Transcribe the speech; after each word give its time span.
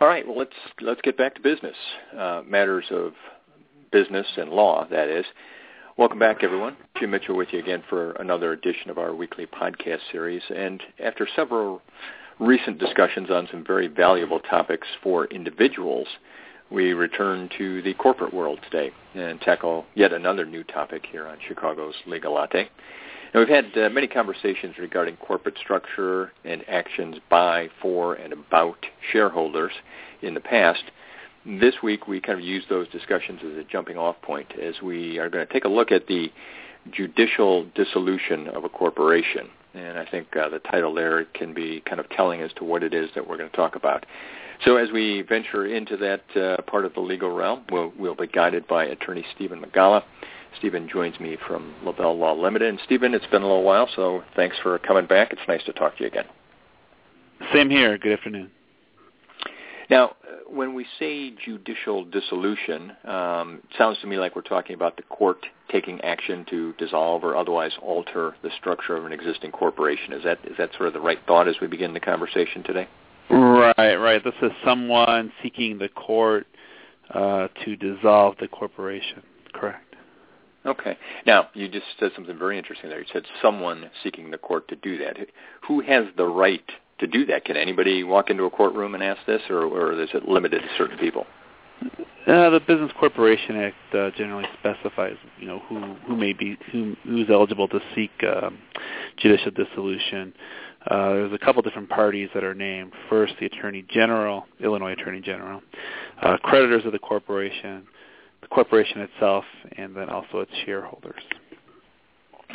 All 0.00 0.08
right, 0.08 0.26
well 0.26 0.36
let's 0.36 0.56
let's 0.80 1.00
get 1.02 1.16
back 1.16 1.36
to 1.36 1.40
business. 1.40 1.76
Uh, 2.18 2.42
matters 2.44 2.86
of 2.90 3.12
business 3.92 4.26
and 4.36 4.50
law, 4.50 4.86
that 4.90 5.08
is. 5.08 5.24
Welcome 5.96 6.18
back, 6.18 6.42
everyone. 6.42 6.76
Jim 6.98 7.12
Mitchell 7.12 7.36
with 7.36 7.52
you 7.52 7.60
again 7.60 7.84
for 7.88 8.10
another 8.12 8.52
edition 8.52 8.90
of 8.90 8.98
our 8.98 9.14
weekly 9.14 9.46
podcast 9.46 10.00
series. 10.10 10.42
And 10.54 10.82
after 10.98 11.28
several 11.36 11.80
recent 12.40 12.78
discussions 12.78 13.30
on 13.30 13.46
some 13.52 13.64
very 13.64 13.86
valuable 13.86 14.40
topics 14.40 14.88
for 15.00 15.26
individuals, 15.26 16.08
we 16.72 16.92
return 16.92 17.48
to 17.58 17.80
the 17.82 17.94
corporate 17.94 18.34
world 18.34 18.58
today 18.64 18.90
and 19.14 19.40
tackle 19.40 19.86
yet 19.94 20.12
another 20.12 20.44
new 20.44 20.64
topic 20.64 21.06
here 21.08 21.28
on 21.28 21.38
Chicago's 21.46 21.94
Legal 22.04 22.34
Latte. 22.34 22.68
Now, 23.34 23.40
we've 23.40 23.48
had 23.48 23.76
uh, 23.76 23.88
many 23.90 24.06
conversations 24.06 24.76
regarding 24.78 25.16
corporate 25.16 25.58
structure 25.58 26.30
and 26.44 26.62
actions 26.68 27.16
by, 27.28 27.68
for, 27.82 28.14
and 28.14 28.32
about 28.32 28.86
shareholders 29.10 29.72
in 30.22 30.34
the 30.34 30.40
past. 30.40 30.84
This 31.44 31.74
week, 31.82 32.06
we 32.06 32.20
kind 32.20 32.38
of 32.38 32.44
use 32.44 32.62
those 32.70 32.88
discussions 32.90 33.40
as 33.44 33.56
a 33.58 33.64
jumping 33.64 33.98
off 33.98 34.14
point 34.22 34.52
as 34.62 34.80
we 34.80 35.18
are 35.18 35.28
going 35.28 35.44
to 35.44 35.52
take 35.52 35.64
a 35.64 35.68
look 35.68 35.90
at 35.90 36.06
the 36.06 36.30
judicial 36.92 37.66
dissolution 37.74 38.46
of 38.48 38.62
a 38.62 38.68
corporation. 38.68 39.48
And 39.74 39.98
I 39.98 40.06
think 40.08 40.28
uh, 40.36 40.48
the 40.48 40.60
title 40.60 40.94
there 40.94 41.24
can 41.24 41.52
be 41.52 41.82
kind 41.84 41.98
of 41.98 42.08
telling 42.10 42.40
as 42.40 42.52
to 42.54 42.64
what 42.64 42.84
it 42.84 42.94
is 42.94 43.10
that 43.16 43.28
we're 43.28 43.36
going 43.36 43.50
to 43.50 43.56
talk 43.56 43.74
about. 43.74 44.06
So 44.64 44.76
as 44.76 44.92
we 44.92 45.22
venture 45.22 45.66
into 45.66 45.96
that 45.96 46.36
uh, 46.40 46.62
part 46.62 46.84
of 46.84 46.94
the 46.94 47.00
legal 47.00 47.30
realm, 47.30 47.64
we'll, 47.72 47.92
we'll 47.98 48.14
be 48.14 48.28
guided 48.28 48.68
by 48.68 48.84
attorney 48.84 49.24
Stephen 49.34 49.60
Migala. 49.60 50.04
Stephen 50.58 50.88
joins 50.88 51.18
me 51.20 51.36
from 51.46 51.74
Lavelle 51.84 52.16
Law 52.16 52.32
Limited. 52.32 52.68
And 52.68 52.80
Stephen, 52.84 53.14
it's 53.14 53.26
been 53.26 53.42
a 53.42 53.46
little 53.46 53.64
while, 53.64 53.88
so 53.94 54.22
thanks 54.36 54.56
for 54.62 54.78
coming 54.78 55.06
back. 55.06 55.32
It's 55.32 55.42
nice 55.48 55.62
to 55.64 55.72
talk 55.72 55.96
to 55.96 56.02
you 56.02 56.08
again. 56.08 56.26
Same 57.52 57.70
here. 57.70 57.98
Good 57.98 58.12
afternoon. 58.12 58.50
Now, 59.90 60.16
when 60.48 60.74
we 60.74 60.86
say 60.98 61.30
judicial 61.44 62.04
dissolution, 62.04 62.92
um, 63.04 63.60
it 63.64 63.76
sounds 63.76 63.98
to 64.00 64.06
me 64.06 64.16
like 64.16 64.34
we're 64.34 64.42
talking 64.42 64.74
about 64.74 64.96
the 64.96 65.02
court 65.02 65.44
taking 65.70 66.00
action 66.00 66.46
to 66.50 66.72
dissolve 66.74 67.24
or 67.24 67.36
otherwise 67.36 67.72
alter 67.82 68.34
the 68.42 68.50
structure 68.58 68.96
of 68.96 69.04
an 69.04 69.12
existing 69.12 69.50
corporation. 69.50 70.12
Is 70.12 70.24
that 70.24 70.38
is 70.44 70.56
that 70.58 70.70
sort 70.76 70.88
of 70.88 70.94
the 70.94 71.00
right 71.00 71.18
thought 71.26 71.48
as 71.48 71.56
we 71.60 71.66
begin 71.66 71.92
the 71.92 72.00
conversation 72.00 72.62
today? 72.62 72.88
Right, 73.30 73.96
right. 73.96 74.22
This 74.22 74.34
is 74.42 74.52
someone 74.64 75.32
seeking 75.42 75.78
the 75.78 75.88
court 75.88 76.46
uh, 77.12 77.48
to 77.64 77.76
dissolve 77.76 78.36
the 78.38 78.48
corporation. 78.48 79.22
Correct. 79.52 79.83
Okay. 80.66 80.96
Now, 81.26 81.48
you 81.54 81.68
just 81.68 81.86
said 82.00 82.10
something 82.14 82.38
very 82.38 82.56
interesting 82.56 82.88
there. 82.88 83.00
You 83.00 83.06
said 83.12 83.24
someone 83.42 83.90
seeking 84.02 84.30
the 84.30 84.38
court 84.38 84.68
to 84.68 84.76
do 84.76 84.98
that. 84.98 85.16
Who 85.68 85.80
has 85.80 86.06
the 86.16 86.26
right 86.26 86.64
to 87.00 87.06
do 87.06 87.26
that? 87.26 87.44
Can 87.44 87.56
anybody 87.56 88.02
walk 88.02 88.30
into 88.30 88.44
a 88.44 88.50
courtroom 88.50 88.94
and 88.94 89.02
ask 89.02 89.20
this, 89.26 89.42
or, 89.50 89.64
or 89.64 90.00
is 90.00 90.08
it 90.14 90.26
limited 90.26 90.62
to 90.62 90.68
certain 90.78 90.98
people? 90.98 91.26
Uh, 92.26 92.48
the 92.48 92.60
Business 92.66 92.90
Corporation 92.98 93.56
Act 93.56 93.94
uh, 93.94 94.10
generally 94.16 94.46
specifies, 94.58 95.16
you 95.38 95.46
know, 95.46 95.58
who 95.68 95.94
who 96.06 96.16
may 96.16 96.32
be 96.32 96.56
who 96.72 96.96
who's 97.04 97.28
eligible 97.28 97.68
to 97.68 97.80
seek 97.94 98.10
um, 98.24 98.58
judicial 99.18 99.50
dissolution. 99.50 100.32
Uh, 100.90 101.08
there's 101.10 101.32
a 101.32 101.38
couple 101.38 101.60
different 101.60 101.90
parties 101.90 102.30
that 102.32 102.42
are 102.42 102.54
named. 102.54 102.92
First, 103.10 103.34
the 103.40 103.46
Attorney 103.46 103.84
General, 103.90 104.46
Illinois 104.60 104.92
Attorney 104.92 105.20
General, 105.20 105.60
uh, 106.22 106.38
creditors 106.38 106.86
of 106.86 106.92
the 106.92 106.98
corporation, 106.98 107.86
the 108.44 108.54
corporation 108.54 109.00
itself, 109.00 109.44
and 109.76 109.96
then 109.96 110.08
also 110.08 110.40
its 110.40 110.52
shareholders. 110.64 111.22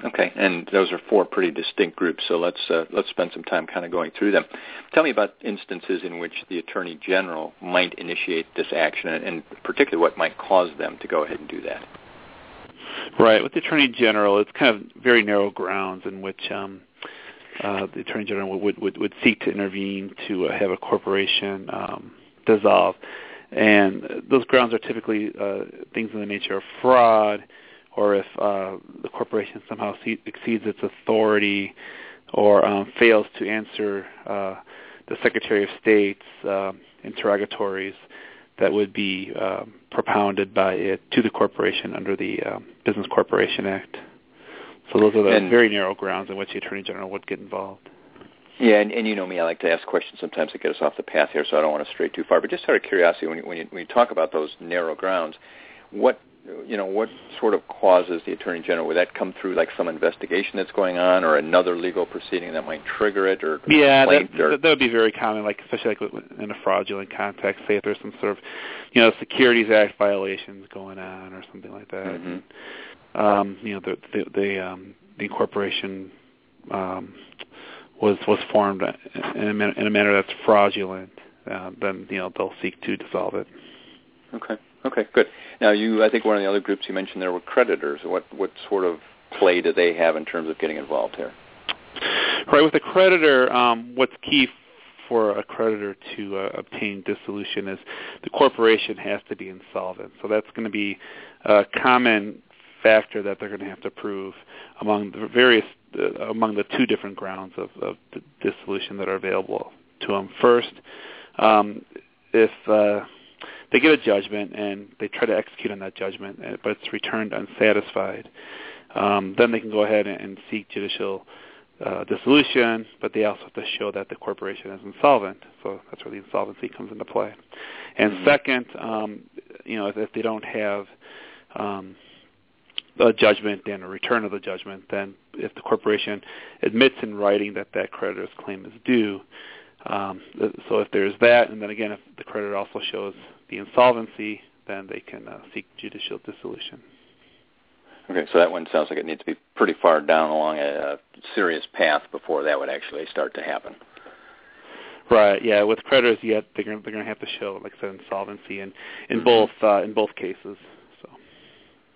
Okay, 0.05 0.31
and 0.35 0.69
those 0.71 0.91
are 0.91 1.01
four 1.09 1.25
pretty 1.25 1.51
distinct 1.51 1.97
groups. 1.97 2.23
So 2.27 2.37
let's 2.37 2.59
uh, 2.69 2.85
let's 2.91 3.09
spend 3.09 3.31
some 3.33 3.43
time 3.43 3.67
kind 3.67 3.85
of 3.85 3.91
going 3.91 4.11
through 4.17 4.31
them. 4.31 4.45
Tell 4.93 5.03
me 5.03 5.09
about 5.09 5.33
instances 5.41 6.01
in 6.03 6.19
which 6.19 6.31
the 6.47 6.59
attorney 6.59 6.97
general 7.05 7.53
might 7.61 7.95
initiate 7.95 8.45
this 8.55 8.67
action, 8.73 9.09
and 9.09 9.43
particularly 9.63 10.01
what 10.01 10.17
might 10.17 10.37
cause 10.37 10.69
them 10.77 10.97
to 11.01 11.07
go 11.07 11.25
ahead 11.25 11.39
and 11.39 11.49
do 11.49 11.61
that. 11.61 11.85
Right, 13.19 13.43
with 13.43 13.53
the 13.53 13.59
attorney 13.59 13.87
general, 13.89 14.39
it's 14.39 14.51
kind 14.57 14.75
of 14.75 15.03
very 15.03 15.23
narrow 15.23 15.49
grounds 15.49 16.03
in 16.05 16.21
which 16.21 16.49
um, 16.51 16.81
uh, 17.61 17.87
the 17.93 18.01
attorney 18.01 18.25
general 18.25 18.57
would 18.57 18.77
would, 18.77 18.97
would 18.99 19.13
seek 19.21 19.41
to 19.41 19.51
intervene 19.51 20.13
to 20.27 20.45
uh, 20.45 20.57
have 20.57 20.71
a 20.71 20.77
corporation 20.77 21.69
um, 21.73 22.13
dissolve, 22.45 22.95
and 23.51 24.23
those 24.29 24.45
grounds 24.45 24.73
are 24.73 24.79
typically 24.79 25.31
uh, 25.39 25.59
things 25.93 26.09
in 26.13 26.19
the 26.19 26.25
nature 26.25 26.57
of 26.57 26.63
fraud 26.81 27.43
or 27.95 28.15
if 28.15 28.25
uh, 28.39 28.77
the 29.01 29.09
corporation 29.09 29.61
somehow 29.67 29.93
exceeds 30.25 30.63
its 30.65 30.79
authority 30.81 31.73
or 32.33 32.65
um, 32.65 32.91
fails 32.99 33.25
to 33.37 33.49
answer 33.49 34.05
uh, 34.25 34.55
the 35.07 35.15
Secretary 35.23 35.63
of 35.63 35.69
State's 35.81 36.21
uh, 36.47 36.71
interrogatories 37.03 37.95
that 38.59 38.71
would 38.71 38.93
be 38.93 39.31
uh, 39.39 39.63
propounded 39.91 40.53
by 40.53 40.73
it 40.73 41.01
to 41.11 41.21
the 41.21 41.29
corporation 41.29 41.95
under 41.95 42.15
the 42.15 42.41
uh, 42.43 42.59
Business 42.85 43.07
Corporation 43.07 43.65
Act. 43.65 43.97
So 44.91 44.99
those 44.99 45.15
are 45.15 45.23
the 45.23 45.29
and, 45.29 45.49
very 45.49 45.69
narrow 45.69 45.95
grounds 45.95 46.29
in 46.29 46.37
which 46.37 46.49
the 46.51 46.57
Attorney 46.57 46.83
General 46.83 47.09
would 47.09 47.25
get 47.25 47.39
involved. 47.39 47.89
Yeah, 48.59 48.81
and, 48.81 48.91
and 48.91 49.07
you 49.07 49.15
know 49.15 49.25
me, 49.25 49.39
I 49.39 49.43
like 49.43 49.59
to 49.61 49.71
ask 49.71 49.85
questions 49.87 50.19
sometimes 50.19 50.51
that 50.51 50.61
get 50.61 50.71
us 50.71 50.81
off 50.81 50.97
the 50.97 51.03
path 51.03 51.29
here, 51.31 51.45
so 51.49 51.57
I 51.57 51.61
don't 51.61 51.71
want 51.71 51.85
to 51.85 51.91
stray 51.93 52.09
too 52.09 52.25
far. 52.27 52.41
But 52.41 52.49
just 52.49 52.67
out 52.67 52.75
of 52.75 52.83
curiosity, 52.83 53.27
when 53.27 53.37
you, 53.37 53.45
when 53.45 53.57
you, 53.57 53.67
when 53.69 53.81
you 53.81 53.87
talk 53.87 54.11
about 54.11 54.33
those 54.33 54.49
narrow 54.59 54.95
grounds, 54.95 55.35
what 55.91 56.19
you 56.65 56.77
know, 56.77 56.85
what 56.85 57.09
sort 57.39 57.53
of 57.53 57.61
causes 57.67 58.21
the 58.25 58.31
attorney 58.31 58.61
general? 58.61 58.87
Would 58.87 58.97
that 58.97 59.13
come 59.13 59.33
through 59.39 59.55
like 59.55 59.69
some 59.77 59.87
investigation 59.87 60.51
that's 60.55 60.71
going 60.71 60.97
on, 60.97 61.23
or 61.23 61.37
another 61.37 61.77
legal 61.77 62.05
proceeding 62.05 62.53
that 62.53 62.65
might 62.65 62.81
trigger 62.97 63.27
it, 63.27 63.43
or 63.43 63.59
yeah, 63.67 64.05
that, 64.05 64.39
or... 64.39 64.57
that 64.57 64.67
would 64.67 64.79
be 64.79 64.89
very 64.89 65.11
common, 65.11 65.43
like 65.43 65.59
especially 65.65 65.95
like 65.99 66.13
in 66.39 66.51
a 66.51 66.55
fraudulent 66.63 67.15
context. 67.15 67.61
Say 67.67 67.75
if 67.75 67.83
there's 67.83 67.97
some 68.01 68.13
sort 68.19 68.37
of, 68.37 68.43
you 68.93 69.01
know, 69.01 69.11
Securities 69.19 69.69
Act 69.71 69.97
violations 69.97 70.65
going 70.73 70.97
on, 70.97 71.33
or 71.33 71.43
something 71.51 71.71
like 71.71 71.89
that. 71.91 72.05
Mm-hmm. 72.05 73.21
Um, 73.21 73.57
you 73.61 73.73
know, 73.73 73.81
the 73.81 73.97
the 74.13 74.25
the, 74.33 74.65
um, 74.65 74.95
the 75.17 75.25
incorporation 75.25 76.11
um, 76.71 77.13
was 78.01 78.17
was 78.27 78.39
formed 78.51 78.81
in 78.81 79.61
a, 79.61 79.67
in 79.79 79.87
a 79.87 79.89
manner 79.89 80.13
that's 80.13 80.33
fraudulent. 80.45 81.11
Uh, 81.49 81.71
then 81.81 82.07
you 82.09 82.17
know 82.17 82.31
they'll 82.37 82.53
seek 82.61 82.79
to 82.81 82.97
dissolve 82.97 83.33
it. 83.33 83.47
Okay. 84.33 84.55
Okay, 84.85 85.05
good. 85.13 85.27
Now, 85.59 85.71
you, 85.71 86.03
I 86.05 86.09
think 86.09 86.23
one 86.23 86.37
of 86.37 86.41
the 86.41 86.47
other 86.47 86.61
groups 86.61 86.83
you 86.87 86.93
mentioned 86.93 87.21
there 87.21 87.33
were 87.33 87.41
creditors. 87.41 87.99
What 88.03 88.25
what 88.33 88.51
sort 88.69 88.85
of 88.85 88.99
play 89.37 89.61
do 89.61 89.73
they 89.73 89.93
have 89.93 90.15
in 90.15 90.25
terms 90.25 90.49
of 90.49 90.57
getting 90.57 90.77
involved 90.77 91.15
here? 91.15 91.33
Right, 92.51 92.63
with 92.63 92.73
a 92.73 92.79
creditor, 92.79 93.51
um, 93.51 93.91
what's 93.95 94.13
key 94.21 94.47
for 95.07 95.37
a 95.37 95.43
creditor 95.43 95.95
to 96.15 96.37
uh, 96.37 96.49
obtain 96.57 97.03
dissolution 97.05 97.67
is 97.67 97.79
the 98.23 98.29
corporation 98.29 98.95
has 98.95 99.21
to 99.27 99.35
be 99.35 99.49
insolvent. 99.49 100.11
So 100.21 100.27
that's 100.27 100.47
going 100.55 100.63
to 100.63 100.71
be 100.71 100.97
a 101.45 101.65
common 101.81 102.41
factor 102.81 103.21
that 103.23 103.39
they're 103.39 103.49
going 103.49 103.59
to 103.59 103.65
have 103.65 103.81
to 103.81 103.91
prove 103.91 104.33
among 104.81 105.11
the 105.11 105.27
various 105.27 105.65
uh, 105.97 106.29
among 106.29 106.55
the 106.55 106.63
two 106.77 106.85
different 106.85 107.15
grounds 107.15 107.53
of, 107.57 107.69
of 107.81 107.95
dissolution 108.41 108.97
that 108.97 109.09
are 109.09 109.15
available 109.15 109.71
to 110.01 110.07
them. 110.07 110.29
First, 110.39 110.71
um, 111.39 111.83
if 112.31 112.51
uh, 112.67 113.05
they 113.71 113.79
get 113.79 113.91
a 113.91 113.97
judgment 113.97 114.53
and 114.55 114.87
they 114.99 115.07
try 115.07 115.25
to 115.25 115.35
execute 115.35 115.71
on 115.71 115.79
that 115.79 115.95
judgment, 115.95 116.39
uh, 116.45 116.57
but 116.63 116.71
it's 116.73 116.93
returned 116.93 117.33
unsatisfied. 117.33 118.29
Um, 118.95 119.35
then 119.37 119.51
they 119.51 119.59
can 119.59 119.69
go 119.69 119.83
ahead 119.83 120.07
and, 120.07 120.37
seek 120.49 120.67
judicial 120.69 121.25
uh, 121.85 122.03
dissolution, 122.05 122.85
but 123.01 123.13
they 123.13 123.25
also 123.25 123.43
have 123.43 123.53
to 123.53 123.63
show 123.77 123.91
that 123.91 124.09
the 124.09 124.15
corporation 124.15 124.71
is 124.71 124.79
insolvent. 124.83 125.37
So 125.63 125.79
that's 125.89 126.03
where 126.03 126.11
the 126.11 126.23
insolvency 126.23 126.69
comes 126.69 126.91
into 126.91 127.05
play. 127.05 127.33
And 127.97 128.11
mm-hmm. 128.11 128.25
second, 128.25 128.65
um, 128.79 129.21
you 129.65 129.77
know, 129.77 129.87
if, 129.87 129.97
if 129.97 130.11
they 130.13 130.21
don't 130.21 130.43
have 130.43 130.85
um, 131.55 131.95
a 132.99 133.13
judgment 133.13 133.61
and 133.65 133.83
a 133.83 133.87
return 133.87 134.25
of 134.25 134.31
the 134.31 134.39
judgment, 134.39 134.83
then 134.89 135.13
if 135.35 135.53
the 135.55 135.61
corporation 135.61 136.21
admits 136.63 136.95
in 137.01 137.15
writing 137.15 137.53
that 137.53 137.67
that 137.73 137.91
creditor's 137.91 138.29
claim 138.37 138.65
is 138.65 138.73
due, 138.85 139.21
um, 139.85 140.21
so 140.67 140.79
if 140.79 140.91
there's 140.91 141.13
that, 141.21 141.49
and 141.49 141.61
then 141.61 141.69
again, 141.69 141.91
if 141.91 141.99
the 142.17 142.23
creditor 142.23 142.55
also 142.55 142.81
shows 142.91 143.13
the 143.49 143.57
insolvency, 143.57 144.41
then 144.67 144.87
they 144.91 144.99
can 144.99 145.27
uh, 145.27 145.39
seek 145.53 145.65
judicial 145.77 146.19
dissolution. 146.25 146.81
Okay, 148.09 148.25
so 148.31 148.39
that 148.39 148.51
one 148.51 148.65
sounds 148.71 148.89
like 148.89 148.97
it 148.97 149.05
needs 149.05 149.19
to 149.19 149.25
be 149.25 149.35
pretty 149.55 149.75
far 149.81 150.01
down 150.01 150.31
along 150.31 150.57
a, 150.57 150.61
a 150.61 150.97
serious 151.35 151.63
path 151.73 152.01
before 152.11 152.43
that 152.43 152.59
would 152.59 152.69
actually 152.69 153.05
start 153.11 153.33
to 153.35 153.41
happen. 153.41 153.75
Right. 155.11 155.43
Yeah. 155.43 155.63
With 155.63 155.79
creditors, 155.83 156.17
yet 156.21 156.45
they're 156.55 156.65
going 156.65 156.81
they're 156.83 156.93
going 156.93 157.03
to 157.03 157.09
have 157.09 157.19
to 157.19 157.27
show, 157.39 157.59
like 157.63 157.73
I 157.77 157.81
said, 157.81 157.99
insolvency 157.99 158.61
in 158.61 158.73
in 159.09 159.17
mm-hmm. 159.17 159.25
both 159.25 159.49
uh, 159.61 159.83
in 159.83 159.93
both 159.93 160.13
cases. 160.15 160.57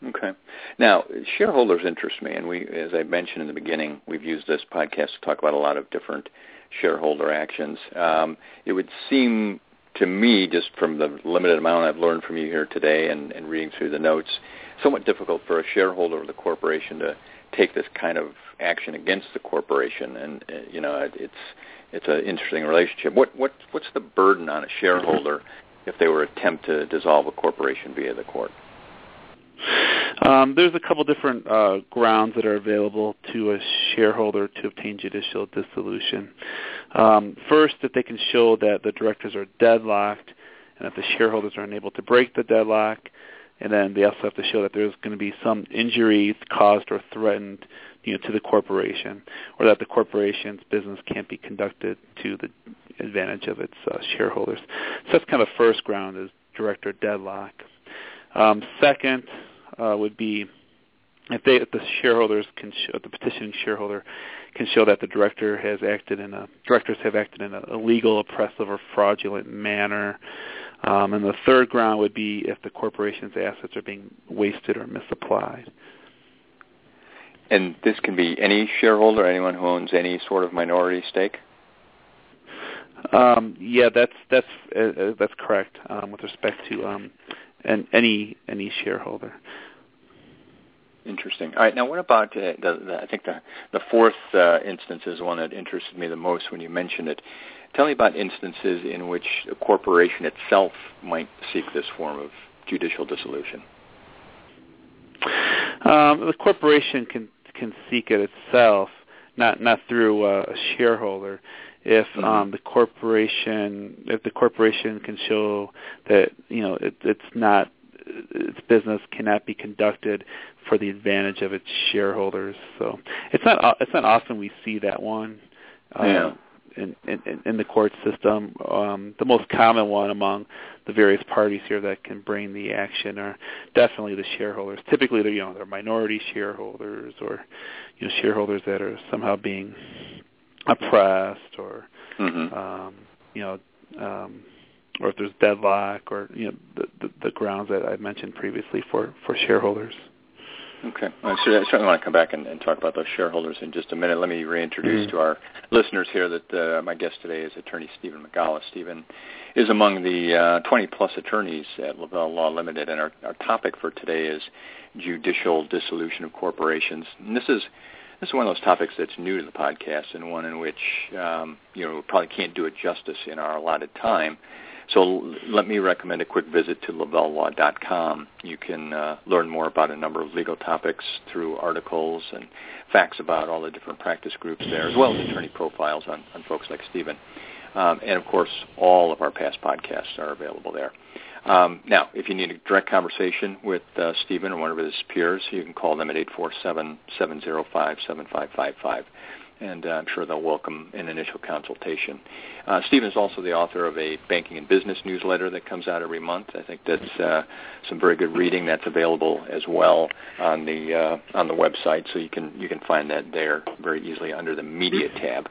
Okay. 0.06 0.32
Now, 0.80 1.06
shareholders 1.38 1.82
interest 1.86 2.22
me, 2.22 2.34
and 2.34 2.48
we, 2.48 2.68
as 2.68 2.92
I 2.94 3.04
mentioned 3.04 3.42
in 3.42 3.48
the 3.48 3.54
beginning, 3.54 4.02
we've 4.08 4.24
used 4.24 4.48
this 4.48 4.62
podcast 4.72 5.12
to 5.14 5.22
talk 5.24 5.40
about 5.40 5.54
a 5.54 5.58
lot 5.58 5.78
of 5.78 5.90
different 5.92 6.30
shareholder 6.82 7.32
actions. 7.32 7.78
Um, 7.96 8.38
it 8.66 8.74
would 8.74 8.90
seem 9.10 9.60
to 9.96 10.06
me, 10.06 10.48
just 10.48 10.72
from 10.78 10.98
the 10.98 11.20
limited 11.24 11.58
amount 11.58 11.86
I've 11.86 11.98
learned 11.98 12.24
from 12.24 12.38
you 12.38 12.48
here 12.48 12.66
today 12.66 13.10
and, 13.10 13.32
and 13.32 13.48
reading 13.48 13.72
through 13.78 13.92
the 13.92 14.00
notes, 14.00 14.30
somewhat 14.82 15.06
difficult 15.06 15.42
for 15.46 15.60
a 15.60 15.64
shareholder 15.74 16.22
of 16.22 16.28
the 16.28 16.34
corporation 16.34 17.00
to 17.00 17.16
take 17.56 17.76
this 17.76 17.86
kind 17.94 18.18
of 18.18 18.30
action 18.60 18.96
against 18.96 19.28
the 19.34 19.40
corporation, 19.40 20.18
and 20.18 20.46
uh, 20.50 20.54
you 20.72 20.82
know 20.82 21.08
it's 21.14 21.34
it's 21.92 22.08
an 22.08 22.26
interesting 22.26 22.64
relationship. 22.64 23.14
What 23.14 23.36
what 23.38 23.54
what's 23.72 23.86
the 23.94 24.00
burden 24.00 24.50
on 24.50 24.64
a 24.64 24.68
shareholder 24.82 25.42
if 25.86 25.96
they 26.00 26.08
were 26.08 26.24
attempt 26.24 26.66
to 26.66 26.86
dissolve 26.88 27.28
a 27.28 27.32
corporation 27.32 27.94
via 27.94 28.14
the 28.14 28.24
court? 28.24 28.52
Um, 30.22 30.54
there's 30.56 30.76
a 30.76 30.80
couple 30.80 31.04
different 31.04 31.48
uh, 31.48 31.80
grounds 31.90 32.36
that 32.36 32.46
are 32.46 32.56
available 32.56 33.16
to 33.34 33.54
a 33.54 33.60
shareholder 33.96 34.48
to 34.48 34.68
obtain 34.68 34.98
judicial 34.98 35.48
dissolution. 35.48 36.30
Um, 36.94 37.36
first, 37.50 37.76
that 37.82 37.92
they 37.94 38.04
can 38.04 38.20
show 38.32 38.56
that 38.58 38.82
the 38.84 38.92
directors 38.92 39.36
are 39.36 39.46
deadlocked 39.60 40.32
and 40.78 40.86
that 40.86 40.96
the 40.96 41.04
shareholders 41.18 41.54
are 41.58 41.64
unable 41.64 41.92
to 41.92 42.02
break 42.02 42.36
the 42.36 42.44
deadlock. 42.44 43.00
And 43.60 43.72
then 43.72 43.94
they 43.94 44.04
also 44.04 44.20
have 44.24 44.36
to 44.36 44.44
show 44.52 44.62
that 44.64 44.74
there's 44.74 44.94
going 45.02 45.12
to 45.12 45.18
be 45.18 45.34
some 45.44 45.66
injury 45.72 46.36
caused 46.52 46.92
or 46.92 47.02
threatened 47.14 47.66
you 48.04 48.14
know, 48.14 48.20
to 48.26 48.32
the 48.32 48.40
corporation, 48.40 49.22
or 49.60 49.66
that 49.66 49.80
the 49.80 49.86
corporation's 49.86 50.60
business 50.70 51.00
can't 51.12 51.30
be 51.30 51.38
conducted 51.38 51.98
to 52.22 52.38
the 52.38 52.50
advantage 53.04 53.48
of 53.48 53.60
its 53.60 53.74
uh, 53.90 53.98
shareholders. 54.18 54.60
So 55.06 55.14
that's 55.14 55.26
kind 55.26 55.42
of 55.42 55.48
first 55.58 55.84
ground 55.84 56.18
is 56.18 56.30
director 56.56 56.92
deadlock. 56.92 57.54
Um, 58.36 58.64
second 58.82 59.24
uh, 59.78 59.96
would 59.98 60.18
be 60.18 60.46
if, 61.30 61.44
they, 61.44 61.56
if 61.56 61.72
the 61.72 61.80
shareholders 62.02 62.46
can 62.56 62.72
show, 62.86 63.00
the 63.02 63.10
petitioning 63.10 63.54
shareholder 63.64 64.04
can 64.56 64.68
show 64.74 64.86
that 64.86 65.00
the 65.00 65.08
director 65.08 65.58
has 65.58 65.80
acted 65.88 66.20
in 66.20 66.34
a 66.34 66.48
directors 66.68 66.98
have 67.04 67.16
acted 67.16 67.42
in 67.42 67.54
a 67.54 67.62
illegal, 67.74 68.20
oppressive, 68.20 68.70
or 68.70 68.80
fraudulent 68.94 69.48
manner. 69.48 70.20
Um, 70.84 71.14
and 71.14 71.24
the 71.24 71.34
third 71.46 71.70
ground 71.70 72.00
would 72.00 72.14
be 72.14 72.44
if 72.46 72.62
the 72.62 72.70
corporation's 72.70 73.34
assets 73.38 73.76
are 73.76 73.82
being 73.82 74.14
wasted 74.30 74.76
or 74.76 74.86
misapplied. 74.86 75.72
And 77.50 77.76
this 77.84 77.98
can 78.02 78.16
be 78.16 78.36
any 78.40 78.70
shareholder, 78.82 79.26
anyone 79.26 79.54
who 79.54 79.66
owns 79.66 79.92
any 79.94 80.20
sort 80.28 80.44
of 80.44 80.52
minority 80.52 81.04
stake. 81.10 81.38
Um, 83.12 83.56
yeah, 83.60 83.90
that's 83.94 84.14
that's 84.30 84.48
uh, 84.76 84.80
uh 84.80 85.14
that's 85.20 85.34
correct 85.38 85.78
um, 85.90 86.12
with 86.12 86.24
respect 86.24 86.58
to 86.70 86.86
um, 86.86 87.12
and 87.64 87.88
any 87.94 88.38
any 88.48 88.72
shareholder. 88.84 89.34
Interesting. 91.06 91.54
All 91.56 91.64
right. 91.64 91.76
Now, 91.76 91.86
what 91.86 92.00
about 92.00 92.36
uh, 92.38 92.54
the, 92.62 92.80
the, 92.86 93.00
I 93.02 93.08
think 93.08 93.26
the 93.26 93.42
the 93.74 93.82
fourth 93.92 94.14
uh, 94.34 94.60
instance 94.62 95.04
is 95.06 95.22
one 95.22 95.38
that 95.38 95.52
interested 95.52 95.98
me 95.98 96.08
the 96.08 96.16
most 96.16 96.52
when 96.52 96.62
you 96.62 96.70
mentioned 96.70 97.10
it. 97.10 97.22
Tell 97.76 97.86
me 97.86 97.92
about 97.92 98.16
instances 98.16 98.86
in 98.90 99.10
which 99.10 99.26
a 99.52 99.56
corporation 99.56 100.26
itself 100.26 100.72
might 101.04 101.28
seek 101.52 101.66
this 101.74 101.86
form 101.98 102.20
of 102.20 102.30
judicial 102.68 103.06
dissolution. 103.06 103.64
Um, 105.86 106.26
the 106.26 106.34
corporation 106.40 107.06
can 107.06 107.28
can 107.54 107.74
seek 107.90 108.10
it 108.10 108.30
itself, 108.30 108.90
not 109.36 109.62
not 109.62 109.80
through 109.90 110.24
uh, 110.24 110.46
a 110.48 110.78
shareholder. 110.78 111.42
If 111.86 112.08
mm-hmm. 112.08 112.24
um, 112.24 112.52
the 112.52 112.58
corporation, 112.60 114.04
if 114.08 114.24
the 114.24 114.32
corporation 114.32 115.00
can 115.00 115.18
show 115.28 115.72
that 116.08 116.32
you 116.50 116.62
know 116.62 116.76
it, 116.76 116.96
it's 117.02 117.22
not 117.36 117.72
its 118.06 118.60
business 118.68 119.02
cannot 119.12 119.46
be 119.46 119.54
conducted 119.54 120.26
for 120.68 120.78
the 120.78 120.90
advantage 120.90 121.42
of 121.42 121.54
its 121.54 121.66
shareholders. 121.92 122.56
So 122.80 123.00
it's 123.32 123.44
not 123.46 123.78
it's 123.80 123.94
not 123.94 124.06
often 124.06 124.38
we 124.38 124.52
see 124.64 124.80
that 124.80 125.02
one. 125.02 125.40
Um, 125.96 126.08
yeah 126.08 126.34
in, 126.78 126.96
in, 127.08 127.42
in 127.46 127.58
the 127.58 127.64
court 127.64 127.92
system. 128.04 128.56
Um, 128.70 129.16
the 129.20 129.26
most 129.26 129.48
common 129.50 129.88
one 129.88 130.10
among 130.10 130.46
the 130.88 130.94
various 130.94 131.24
parties 131.34 131.62
here 131.68 131.82
that 131.82 132.04
can 132.04 132.22
bring 132.22 132.54
the 132.54 132.72
action 132.72 133.18
are 133.18 133.38
definitely 133.76 134.16
the 134.16 134.26
shareholders. 134.38 134.80
Typically, 134.90 135.22
they're 135.22 135.32
you 135.32 135.42
know 135.42 135.54
they're 135.54 135.66
minority 135.66 136.22
shareholders 136.34 137.14
or 137.22 137.42
you 138.00 138.08
know 138.08 138.14
shareholders 138.22 138.62
that 138.66 138.82
are 138.82 138.98
somehow 139.12 139.36
being 139.36 139.74
oppressed 140.68 141.58
or 141.58 141.86
mm-hmm. 142.20 142.54
um, 142.54 142.96
you 143.34 143.42
know 143.42 143.60
um, 144.00 144.44
or 145.00 145.10
if 145.10 145.16
there's 145.18 145.32
deadlock 145.42 146.12
or 146.12 146.30
you 146.34 146.46
know 146.46 146.58
the, 146.76 146.86
the, 147.02 147.14
the 147.24 147.32
grounds 147.32 147.70
that 147.70 147.86
I 147.86 147.98
mentioned 147.98 148.36
previously 148.36 148.84
for 148.92 149.14
for 149.26 149.36
shareholders. 149.48 149.94
Okay. 150.86 151.08
I 151.24 151.36
certainly 151.46 151.86
want 151.86 152.02
to 152.02 152.04
come 152.04 152.12
back 152.12 152.34
and, 152.34 152.46
and, 152.46 152.60
talk 152.60 152.78
about 152.78 152.94
those 152.94 153.06
shareholders 153.16 153.56
in 153.62 153.72
just 153.72 153.94
a 153.94 153.96
minute. 153.96 154.18
Let 154.18 154.28
me 154.28 154.44
reintroduce 154.44 155.08
mm-hmm. 155.08 155.12
to 155.12 155.22
our 155.22 155.38
listeners 155.72 156.10
here 156.12 156.28
that 156.28 156.54
uh, 156.54 156.82
my 156.82 156.94
guest 156.94 157.16
today 157.22 157.42
is 157.42 157.54
attorney 157.56 157.90
Stephen 158.00 158.22
Migala. 158.22 158.60
Stephen 158.70 159.06
is 159.56 159.70
among 159.70 160.04
the 160.04 160.36
uh, 160.36 160.60
20 160.68 160.88
plus 160.88 161.12
attorneys 161.16 161.66
at 161.82 161.98
Lavelle 161.98 162.34
Law 162.34 162.50
Limited, 162.50 162.90
and 162.90 163.00
our, 163.00 163.14
our 163.24 163.34
topic 163.36 163.76
for 163.80 163.92
today 163.92 164.26
is 164.26 164.42
judicial 164.98 165.66
dissolution 165.68 166.26
of 166.26 166.34
corporations. 166.34 167.06
And 167.20 167.36
this 167.36 167.48
is 167.48 167.62
this 168.24 168.30
is 168.30 168.36
one 168.36 168.48
of 168.48 168.56
those 168.56 168.64
topics 168.64 168.94
that's 168.98 169.12
new 169.18 169.38
to 169.38 169.46
the 169.46 169.52
podcast 169.52 170.16
and 170.16 170.32
one 170.32 170.46
in 170.46 170.58
which 170.58 170.78
um, 171.20 171.58
you 171.74 171.86
know 171.86 171.96
we 171.96 172.02
probably 172.04 172.30
can't 172.34 172.54
do 172.54 172.64
it 172.64 172.74
justice 172.82 173.18
in 173.30 173.38
our 173.38 173.58
allotted 173.58 173.94
time. 173.96 174.38
So 174.94 175.36
let 175.50 175.68
me 175.68 175.80
recommend 175.80 176.22
a 176.22 176.26
quick 176.26 176.46
visit 176.48 176.82
to 176.84 176.94
lavellelaw.com. 176.94 178.28
You 178.42 178.58
can 178.58 178.94
uh, 178.94 179.18
learn 179.26 179.50
more 179.50 179.68
about 179.68 179.92
a 179.92 179.98
number 179.98 180.22
of 180.22 180.34
legal 180.34 180.56
topics 180.56 181.04
through 181.34 181.58
articles 181.58 182.24
and 182.32 182.46
facts 182.94 183.20
about 183.20 183.50
all 183.50 183.60
the 183.60 183.72
different 183.72 184.00
practice 184.00 184.34
groups 184.40 184.64
there, 184.70 184.88
as 184.88 184.96
well 184.96 185.14
as 185.14 185.30
attorney 185.30 185.50
profiles 185.50 186.06
on, 186.08 186.24
on 186.34 186.44
folks 186.48 186.68
like 186.70 186.80
Stephen. 186.92 187.18
Um, 187.76 188.00
and 188.06 188.12
of 188.12 188.24
course, 188.26 188.52
all 188.78 189.12
of 189.12 189.22
our 189.22 189.32
past 189.32 189.58
podcasts 189.62 190.18
are 190.18 190.32
available 190.32 190.72
there. 190.72 190.94
Um, 191.46 191.82
now, 191.86 192.10
if 192.14 192.30
you 192.30 192.36
need 192.36 192.52
a 192.52 192.58
direct 192.60 192.90
conversation 192.90 193.58
with 193.64 193.82
uh, 193.98 194.14
Stephen 194.26 194.52
or 194.54 194.58
one 194.58 194.72
of 194.72 194.78
his 194.78 194.94
peers, 195.14 195.42
you 195.52 195.64
can 195.64 195.74
call 195.74 195.98
them 195.98 196.10
at 196.10 196.16
847-705-7555 197.20 199.04
and 199.64 199.86
uh, 199.86 199.90
I'm 199.90 200.06
sure 200.14 200.26
they'll 200.26 200.42
welcome 200.42 200.90
an 200.94 201.08
initial 201.08 201.40
consultation. 201.40 202.20
Uh, 202.68 202.82
Stephen 202.88 203.10
is 203.10 203.16
also 203.16 203.42
the 203.42 203.54
author 203.54 203.86
of 203.86 203.98
a 203.98 204.18
banking 204.28 204.58
and 204.58 204.68
business 204.68 204.98
newsletter 205.06 205.50
that 205.50 205.66
comes 205.66 205.88
out 205.88 206.02
every 206.02 206.20
month. 206.20 206.48
I 206.54 206.64
think 206.64 206.82
that's 206.86 207.20
uh, 207.20 207.44
some 207.88 208.00
very 208.00 208.16
good 208.16 208.36
reading 208.36 208.66
that's 208.66 208.86
available 208.86 209.46
as 209.50 209.64
well 209.68 210.10
on 210.40 210.66
the 210.66 210.94
uh, 210.94 211.38
on 211.38 211.48
the 211.48 211.54
website, 211.54 212.06
so 212.12 212.20
you 212.20 212.30
can 212.30 212.52
you 212.58 212.68
can 212.68 212.80
find 212.82 213.10
that 213.10 213.32
there 213.32 213.64
very 213.82 214.06
easily 214.06 214.34
under 214.34 214.56
the 214.56 214.64
media 214.64 215.10
tab. 215.10 215.48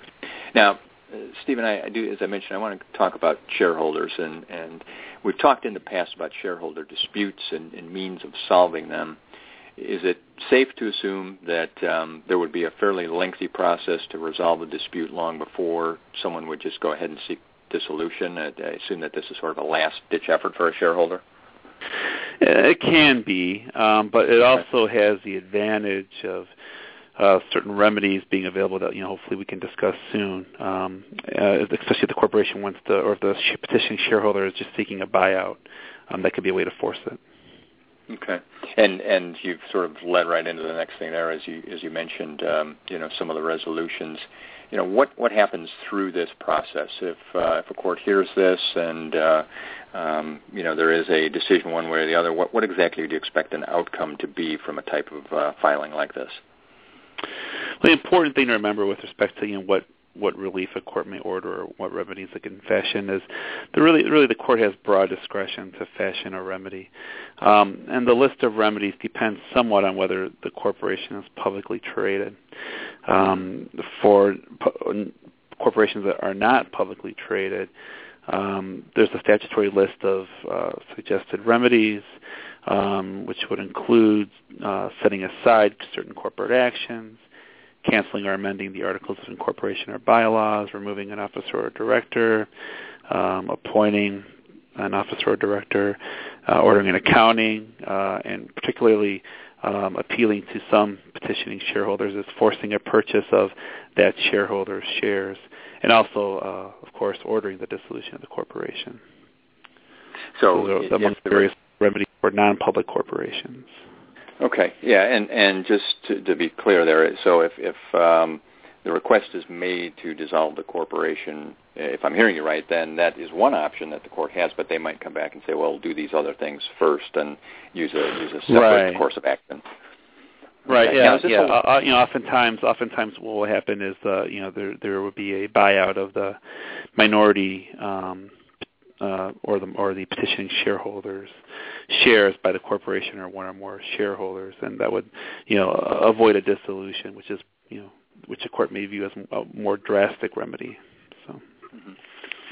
Now, 0.55 0.79
Stephen, 1.43 1.65
I, 1.65 1.83
I 1.85 1.89
do 1.89 2.11
as 2.13 2.19
I 2.21 2.27
mentioned, 2.27 2.55
I 2.55 2.59
want 2.59 2.81
to 2.81 2.99
talk 2.99 3.15
about 3.15 3.39
shareholders, 3.59 4.13
and 4.19 4.45
and 4.49 4.85
we've 5.25 5.39
talked 5.39 5.65
in 5.65 5.75
the 5.75 5.81
past 5.81 6.15
about 6.15 6.31
shareholder 6.41 6.85
disputes 6.85 7.43
and, 7.51 7.73
and 7.75 7.93
means 7.93 8.25
of 8.25 8.31
solving 8.49 8.89
them 8.89 9.17
is 9.77 10.01
it 10.05 10.19
safe 10.51 10.69
to 10.77 10.89
assume 10.89 11.39
that 11.47 11.71
um, 11.83 12.23
there 12.29 12.39
would 12.39 12.53
be 12.53 12.65
a 12.65 12.71
fairly 12.79 13.07
lengthy 13.07 13.49
process 13.49 14.01
to 14.11 14.19
resolve 14.19 14.61
a 14.61 14.67
dispute 14.67 15.13
long 15.13 15.39
before 15.39 15.99
someone 16.23 16.47
would 16.47 16.61
just 16.61 16.81
go 16.81 16.93
ahead 16.93 17.11
and 17.11 17.19
seek 17.27 17.41
dissolution? 17.71 18.37
I 18.37 18.49
assume 18.85 19.01
that 19.01 19.15
this 19.15 19.25
is 19.31 19.37
sort 19.39 19.57
of 19.57 19.65
a 19.65 19.67
last-ditch 19.67 20.29
effort 20.29 20.55
for 20.57 20.69
a 20.69 20.75
shareholder. 20.75 21.23
It 22.41 22.81
can 22.81 23.23
be, 23.23 23.67
um, 23.75 24.11
but 24.13 24.29
it 24.29 24.43
also 24.43 24.87
has 24.87 25.19
the 25.25 25.37
advantage 25.37 26.25
of 26.25 26.47
uh, 27.19 27.41
certain 27.53 27.73
remedies 27.73 28.23
being 28.31 28.47
available 28.47 28.79
that 28.79 28.95
you 28.95 29.03
know 29.03 29.09
hopefully 29.09 29.37
we 29.37 29.45
can 29.45 29.59
discuss 29.59 29.95
soon. 30.13 30.47
Um, 30.59 31.05
uh, 31.39 31.65
especially 31.65 32.03
if 32.03 32.09
the 32.09 32.15
corporation 32.15 32.63
wants 32.63 32.79
to, 32.87 32.95
or 32.95 33.15
if 33.15 33.21
the 33.21 33.35
petitioning 33.61 33.99
shareholder 34.09 34.47
is 34.47 34.55
just 34.55 34.71
seeking 34.77 35.03
a 35.03 35.07
buyout, 35.07 35.57
um, 36.11 36.23
that 36.23 36.33
could 36.33 36.45
be 36.45 36.51
a 36.51 36.55
way 36.55 36.65
to 36.65 36.73
force 36.81 36.99
it. 37.07 37.19
Okay, 38.11 38.41
and 38.77 39.01
and 39.01 39.37
you've 39.43 39.61
sort 39.71 39.85
of 39.85 39.97
led 40.05 40.27
right 40.27 40.47
into 40.47 40.63
the 40.63 40.73
next 40.73 40.99
thing 40.99 41.13
there, 41.13 41.31
as 41.31 41.41
you 41.47 41.63
as 41.71 41.83
you 41.83 41.91
mentioned, 41.91 42.43
um, 42.43 42.77
you 42.89 42.99
know, 42.99 43.09
some 43.19 43.31
of 43.31 43.37
the 43.37 43.43
resolutions. 43.43 44.19
You 44.71 44.79
know, 44.79 44.85
what 44.85 45.17
what 45.19 45.33
happens 45.33 45.69
through 45.89 46.13
this 46.13 46.31
process 46.41 46.89
if 47.01 47.17
uh, 47.35 47.63
if 47.65 47.71
a 47.71 47.75
court 47.75 47.99
hears 48.03 48.27
this 48.35 48.61
and 48.75 49.15
uh, 49.15 49.43
um, 49.93 50.41
you 50.53 50.63
know 50.63 50.75
there 50.75 50.93
is 50.93 51.09
a 51.11 51.29
decision 51.29 51.71
one 51.71 51.91
way 51.91 52.01
or 52.01 52.07
the 52.07 52.15
other? 52.15 52.33
What 52.33 52.53
what 52.55 52.65
exactly 52.65 53.07
do 53.07 53.13
you 53.13 53.19
expect 53.19 53.53
an 53.53 53.65
outcome 53.69 54.17
to 54.19 54.27
be 54.27 54.57
from 54.57 54.79
a 54.79 54.83
type 54.83 55.09
of 55.13 55.33
uh, 55.33 55.53
filing 55.61 55.93
like 55.93 56.15
this? 56.15 56.31
The 57.83 57.91
important 57.91 58.35
thing 58.35 58.47
to 58.47 58.53
remember 58.53 58.87
with 58.87 58.99
respect 59.03 59.39
to 59.41 59.47
you 59.47 59.55
know 59.55 59.61
what 59.61 59.87
what 60.15 60.37
relief 60.37 60.69
a 60.77 60.81
court 60.81 61.07
may 61.07 61.19
order 61.21 61.63
or 61.63 61.65
what 61.79 61.91
remedies 61.91 62.29
it 62.35 62.43
can 62.43 62.61
fashion 62.69 63.09
is 63.09 63.23
the 63.75 63.81
really 63.81 64.09
really 64.09 64.27
the 64.27 64.35
court 64.35 64.61
has 64.61 64.73
broad 64.85 65.09
discretion 65.09 65.73
to 65.73 65.87
fashion 65.97 66.35
a 66.35 66.43
remedy. 66.43 66.91
Um, 67.39 67.85
and 67.89 68.07
the 68.07 68.13
list 68.13 68.43
of 68.43 68.55
remedies 68.55 68.95
depends 69.01 69.41
somewhat 69.55 69.85
on 69.85 69.97
whether 69.97 70.29
the 70.43 70.51
corporation 70.51 71.17
is 71.17 71.25
publicly 71.37 71.81
traded. 71.95 72.37
Um, 73.09 73.69
for 74.01 74.37
corporations 75.59 76.05
that 76.05 76.23
are 76.23 76.35
not 76.35 76.71
publicly 76.73 77.17
traded, 77.27 77.69
um, 78.29 78.85
there's 78.95 79.09
a 79.15 79.21
statutory 79.21 79.71
list 79.71 80.03
of 80.05 80.27
uh, 80.51 80.71
suggested 80.95 81.41
remedies, 81.45 82.03
um, 82.67 83.27
which 83.27 83.39
would 83.51 83.59
include 83.59 84.31
uh, 84.65 84.91
setting 85.03 85.25
aside 85.25 85.75
certain 85.95 86.15
corporate 86.15 86.53
actions, 86.53 87.19
canceling 87.89 88.27
or 88.27 88.35
amending 88.35 88.73
the 88.73 88.83
articles 88.83 89.19
of 89.23 89.29
incorporation 89.29 89.91
or 89.91 89.99
bylaws, 89.99 90.69
removing 90.75 91.11
an 91.11 91.19
officer 91.19 91.55
or 91.55 91.71
director, 91.71 92.49
um, 93.11 93.51
appointing 93.51 94.25
an 94.77 94.95
officer 94.95 95.31
or 95.31 95.37
director, 95.37 95.99
uh, 96.49 96.61
ordering 96.61 96.89
an 96.89 96.95
accounting, 96.95 97.73
uh, 97.87 98.19
and 98.25 98.55
particularly 98.55 99.23
um, 99.63 99.97
appealing 99.97 100.43
to 100.53 100.61
some 100.71 100.99
petitioning 101.13 101.61
shareholders 101.73 102.15
is 102.15 102.25
forcing 102.39 102.73
a 102.73 102.79
purchase 102.79 103.25
of 103.33 103.51
that 103.97 104.15
shareholder's 104.31 104.85
shares, 105.01 105.37
and 105.83 105.93
also, 105.93 106.39
uh, 106.39 106.87
of 106.87 106.93
course, 106.95 107.19
ordering 107.25 107.59
the 107.59 107.67
dissolution 107.67 108.15
of 108.15 108.21
the 108.21 108.27
corporation. 108.27 109.01
So, 110.41 110.67
are 110.67 110.95
among 110.95 111.15
various 111.25 111.53
remedies 111.81 112.09
for 112.21 112.31
non-public 112.31 112.87
corporations. 112.87 113.67
Okay, 114.43 114.73
yeah, 114.83 115.05
and 115.05 115.31
and 115.31 115.65
just 115.65 115.85
to, 116.09 116.21
to 116.23 116.35
be 116.35 116.49
clear 116.49 116.85
there, 116.85 117.09
so 117.23 117.41
if 117.41 117.53
if 117.59 117.77
um, 117.95 118.41
the 118.85 118.91
request 118.93 119.27
is 119.35 119.45
made 119.49 119.95
to 120.03 120.15
dissolve 120.15 120.57
the 120.57 120.65
corporation, 120.65 121.55
if 121.77 122.05
I'm 122.05 122.15
hearing 122.15 122.35
you 122.35 122.45
right, 122.45 122.65
then 122.69 122.97
that 122.97 123.19
is 123.19 123.31
one 123.33 123.55
option 123.55 123.89
that 123.91 124.03
the 124.03 124.09
court 124.09 124.33
has, 124.33 124.51
but 124.57 124.69
they 124.69 124.79
might 124.79 125.01
come 125.01 125.15
back 125.15 125.35
and 125.35 125.43
say, 125.47 125.55
well, 125.55 125.79
do 125.79 125.95
these 125.95 126.11
other 126.13 126.35
things 126.35 126.61
first 126.79 127.15
and 127.15 127.37
use 127.73 127.93
a 127.95 128.21
use 128.21 128.33
a 128.33 128.41
separate 128.47 128.61
Right. 128.61 128.99
course 128.99 129.17
of 129.17 129.25
action. 129.25 129.63
Right. 130.67 130.89
Okay. 130.89 130.99
Yeah. 130.99 131.05
Now, 131.05 131.15
is 131.17 131.23
this 131.23 131.31
Yeah. 131.31 131.43
a- 131.43 131.77
Uh, 131.77 131.81
you 131.83 131.91
know, 131.91 131.99
oftentimes, 131.99 132.63
oftentimes, 132.65 133.19
what 133.21 133.35
will 133.35 133.45
happen 133.45 133.81
is, 133.81 133.97
uh, 134.05 134.25
you 134.25 134.41
know, 134.41 134.51
there 134.51 134.75
there 134.83 135.03
would 135.03 135.15
be 135.15 135.45
a 135.45 135.49
buyout 135.49 135.97
of 135.97 136.15
the 136.15 136.37
minority 136.97 137.69
um, 137.79 138.31
uh, 139.01 139.31
or 139.45 139.61
the 139.61 139.73
or 139.77 139.95
the 139.95 140.05
petitioning 140.07 140.49
shareholders 140.65 141.31
shares 142.05 142.35
by 142.43 142.53
the 142.53 142.59
corporation 142.59 143.19
or 143.19 143.29
one 143.29 143.47
or 143.47 143.53
more 143.53 143.81
shareholders, 143.97 144.55
and 144.63 144.79
that 144.81 144.93
would, 144.93 145.09
you 145.47 145.57
know, 145.57 145.71
avoid 145.71 146.37
a 146.37 146.41
dissolution, 146.41 147.15
which 147.15 147.31
is, 147.31 147.41
you 147.69 147.83
know, 147.83 147.93
which 148.27 148.43
the 148.43 148.49
court 148.49 148.73
may 148.73 148.87
view 148.87 149.05
as 149.05 149.13
a 149.33 149.43
more 149.55 149.77
drastic 149.77 150.37
remedy. 150.37 150.79
So. 151.27 151.33
Mm-hmm. 151.75 151.93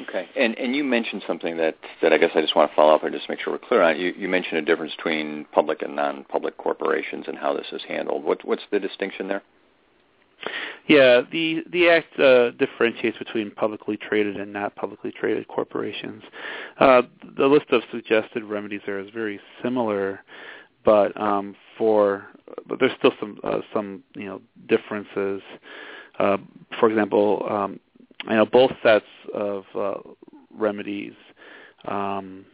Okay, 0.09 0.27
and 0.35 0.59
and 0.59 0.75
you 0.75 0.83
mentioned 0.83 1.23
something 1.27 1.57
that 1.59 1.77
that 2.01 2.13
I 2.13 2.19
guess 2.19 2.31
I 2.35 2.41
just 2.41 2.57
want 2.57 2.71
to 2.71 2.77
follow 2.77 2.95
up 2.95 3.05
and 3.05 3.13
just 3.13 3.29
make 3.29 3.39
sure 3.41 3.53
we're 3.53 3.59
clear 3.59 3.83
on. 3.83 4.01
You 4.01 4.15
you 4.17 4.29
mentioned 4.29 4.57
a 4.57 4.63
difference 4.63 4.95
between 4.97 5.45
public 5.53 5.83
and 5.83 5.95
non-public 5.95 6.57
corporations 6.57 7.27
and 7.29 7.37
how 7.37 7.55
this 7.55 7.67
is 7.73 7.83
handled. 7.87 8.25
What 8.25 8.45
what's 8.45 8.63
the 8.71 8.81
distinction 8.81 9.29
there? 9.29 9.43
Yeah, 10.89 11.23
the 11.31 11.63
the 11.71 11.89
act 11.89 12.19
uh, 12.19 12.51
differentiates 12.53 13.19
between 13.19 13.51
publicly 13.51 13.97
traded 13.97 14.37
and 14.37 14.53
not 14.53 14.75
publicly 14.75 15.13
traded 15.13 15.47
corporations. 15.49 16.23
Uh, 16.79 17.03
the 17.37 17.47
list 17.47 17.67
of 17.71 17.83
suggested 17.93 18.43
remedies 18.43 18.81
there 18.87 18.99
is 18.99 19.09
very 19.11 19.39
similar, 19.63 20.21
but 20.85 21.19
um, 21.21 21.55
for 21.79 22.27
but 22.67 22.81
there's 22.81 22.93
still 22.99 23.13
some 23.21 23.39
uh, 23.45 23.61
some 23.73 24.03
you 24.17 24.25
know 24.25 24.41
differences. 24.69 25.43
Uh, 26.19 26.39
for 26.79 26.89
example, 26.91 27.47
um, 27.49 27.81
I 28.27 28.35
know 28.35 28.47
both 28.47 28.73
sets 28.83 29.07
of 29.33 29.65
uh, 29.75 29.95
remedies 30.51 31.15
um, 31.87 32.45